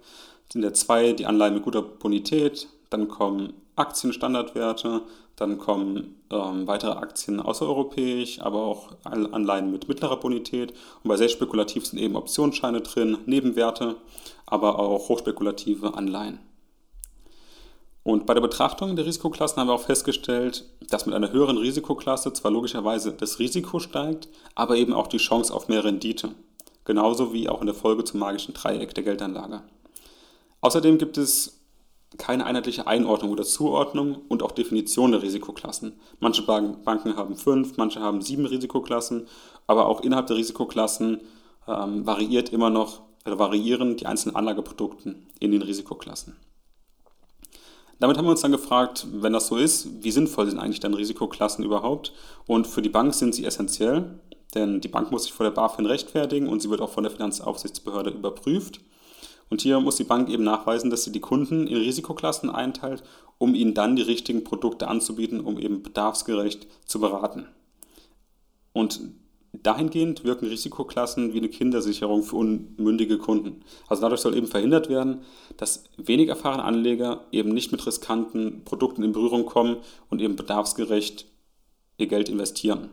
in 0.54 0.62
der 0.62 0.74
2 0.74 1.14
die 1.14 1.26
Anleihen 1.26 1.54
mit 1.54 1.64
guter 1.64 1.82
Bonität, 1.82 2.68
dann 2.90 3.08
kommen 3.08 3.54
Aktienstandardwerte, 3.76 5.02
dann 5.36 5.60
kommen 5.60 6.16
ähm, 6.32 6.66
weitere 6.66 6.94
Aktien 6.94 7.40
außereuropäisch, 7.40 8.42
aber 8.42 8.64
auch 8.64 8.90
Anleihen 9.04 9.72
mit 9.72 9.88
mittlerer 9.88 10.18
Bonität. 10.18 10.74
Und 11.04 11.10
bei 11.10 11.16
sehr 11.16 11.30
spekulativ 11.30 11.86
sind 11.86 12.00
eben 12.00 12.16
Optionsscheine 12.16 12.82
drin, 12.82 13.20
Nebenwerte, 13.26 13.98
aber 14.46 14.80
auch 14.80 15.10
hochspekulative 15.10 15.94
Anleihen. 15.94 16.40
Und 18.02 18.26
bei 18.26 18.34
der 18.34 18.42
Betrachtung 18.42 18.96
der 18.96 19.06
Risikoklassen 19.06 19.60
haben 19.60 19.68
wir 19.68 19.74
auch 19.74 19.82
festgestellt, 19.82 20.64
dass 20.90 21.06
mit 21.06 21.14
einer 21.14 21.34
höheren 21.34 21.58
Risikoklasse 21.58 22.32
zwar 22.32 22.52
logischerweise 22.52 23.12
das 23.12 23.38
Risiko 23.38 23.80
steigt, 23.80 24.30
aber 24.56 24.78
eben 24.78 24.94
auch 24.94 25.08
die 25.08 25.18
Chance 25.18 25.54
auf 25.54 25.68
mehr 25.68 25.84
Rendite. 25.84 26.30
Genauso 26.86 27.34
wie 27.34 27.50
auch 27.50 27.60
in 27.60 27.68
der 27.68 27.76
Folge 27.76 28.06
zum 28.06 28.22
magischen 28.22 28.54
Dreieck 28.54 28.96
der 28.96 29.04
Geldanlage. 29.04 29.62
Außerdem 30.62 30.98
gibt 30.98 31.18
es 31.18 31.58
keine 32.18 32.46
einheitliche 32.46 32.88
Einordnung 32.88 33.32
oder 33.32 33.44
Zuordnung 33.44 34.22
und 34.30 34.42
auch 34.42 34.52
Definition 34.52 35.12
der 35.12 35.22
Risikoklassen. 35.22 36.00
Manche 36.20 36.42
Banken 36.44 37.18
haben 37.18 37.36
fünf, 37.36 37.78
manche 37.78 38.00
haben 38.00 38.22
sieben 38.22 38.46
Risikoklassen, 38.46 39.28
aber 39.68 39.88
auch 39.88 40.02
innerhalb 40.02 40.28
der 40.28 40.38
Risikoklassen 40.38 41.22
ähm, 41.68 42.06
variiert 42.06 42.50
immer 42.50 42.70
noch 42.70 43.02
oder 43.26 43.40
variieren 43.40 43.98
die 43.98 44.06
einzelnen 44.06 44.36
Anlageprodukte 44.38 45.16
in 45.40 45.52
den 45.52 45.62
Risikoklassen. 45.62 46.38
Damit 48.00 48.18
haben 48.18 48.26
wir 48.26 48.32
uns 48.32 48.42
dann 48.42 48.52
gefragt, 48.52 49.08
wenn 49.12 49.34
das 49.34 49.48
so 49.48 49.58
ist, 49.58 50.04
wie 50.04 50.12
sinnvoll 50.12 50.48
sind 50.48 50.60
eigentlich 50.60 50.80
dann 50.80 50.94
Risikoklassen 50.94 51.66
überhaupt? 51.66 52.14
Und 52.46 52.68
für 52.68 52.84
die 52.84 52.90
Bank 52.90 53.14
sind 53.16 53.34
sie 53.34 53.44
essentiell, 53.44 54.20
denn 54.54 54.82
die 54.82 54.88
Bank 54.88 55.12
muss 55.12 55.24
sich 55.24 55.34
vor 55.34 55.46
der 55.46 55.52
BaFin 55.52 55.88
rechtfertigen 55.88 56.48
und 56.48 56.62
sie 56.62 56.70
wird 56.70 56.80
auch 56.80 56.92
von 56.92 57.04
der 57.04 57.12
Finanzaufsichtsbehörde 57.12 58.12
überprüft. 58.12 58.82
Und 59.50 59.62
hier 59.62 59.80
muss 59.80 59.96
die 59.96 60.04
Bank 60.04 60.30
eben 60.30 60.44
nachweisen, 60.44 60.90
dass 60.90 61.04
sie 61.04 61.12
die 61.12 61.22
Kunden 61.22 61.68
in 61.68 61.78
Risikoklassen 61.78 62.50
einteilt, 62.50 63.04
um 63.38 63.56
ihnen 63.56 63.74
dann 63.74 63.96
die 63.96 64.02
richtigen 64.02 64.44
Produkte 64.44 64.88
anzubieten, 64.88 65.40
um 65.40 65.58
eben 65.58 65.84
bedarfsgerecht 65.84 66.68
zu 66.86 67.00
beraten. 67.00 67.48
Und 68.74 69.00
dahingehend 69.54 70.24
wirken 70.24 70.48
Risikoklassen 70.48 71.34
wie 71.34 71.38
eine 71.38 71.50
Kindersicherung 71.50 72.24
für 72.24 72.36
unmündige 72.36 73.18
Kunden. 73.18 73.64
Also 73.88 74.02
dadurch 74.02 74.22
soll 74.22 74.36
eben 74.36 74.48
verhindert 74.48 74.90
werden, 74.90 75.22
dass 75.56 75.86
wenig 75.98 76.30
erfahrene 76.30 76.64
Anleger 76.64 77.26
eben 77.32 77.50
nicht 77.50 77.72
mit 77.72 77.86
riskanten 77.86 78.64
Produkten 78.66 79.04
in 79.04 79.14
Berührung 79.14 79.46
kommen 79.46 79.78
und 80.10 80.22
eben 80.22 80.36
bedarfsgerecht 80.36 81.26
ihr 81.98 82.08
Geld 82.08 82.30
investieren. 82.30 82.90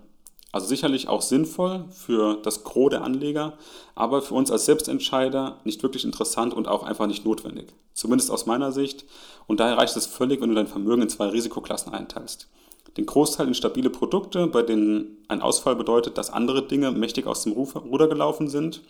Also 0.55 0.69
sicherlich 0.69 1.09
auch 1.09 1.21
sinnvoll 1.21 1.87
für 1.91 2.37
das 2.41 2.63
Gros 2.63 2.91
der 2.91 3.03
Anleger, 3.03 3.59
aber 3.97 4.23
für 4.23 4.35
uns 4.35 4.53
als 4.53 4.67
Selbstentscheider 4.67 5.59
nicht 5.65 5.83
wirklich 5.83 6.05
interessant 6.05 6.55
und 6.55 6.69
auch 6.69 6.85
einfach 6.85 7.09
nicht 7.09 7.25
notwendig. 7.25 7.75
Zumindest 7.93 8.31
aus 8.31 8.47
meiner 8.47 8.71
Sicht. 8.71 9.05
Und 9.49 9.59
daher 9.59 9.79
reicht 9.79 9.97
es 9.97 10.07
völlig, 10.07 10.41
wenn 10.41 10.51
du 10.51 10.55
dein 10.55 10.69
Vermögen 10.69 11.03
in 11.03 11.09
zwei 11.09 11.27
Risikoklassen 11.27 11.93
einteilst. 11.93 12.49
Den 12.97 13.05
Großteil 13.05 13.49
in 13.49 13.55
stabile 13.55 13.91
Produkte, 13.91 14.47
bei 14.47 14.63
denen 14.63 15.25
ein 15.27 15.43
Ausfall 15.43 15.75
bedeutet, 15.75 16.19
dass 16.19 16.31
andere 16.31 16.65
Dinge 16.65 16.93
mächtig 16.93 17.27
aus 17.27 17.43
dem 17.43 17.55
Ruder 17.55 18.07
gelaufen 18.07 18.49
sind. 18.49 18.83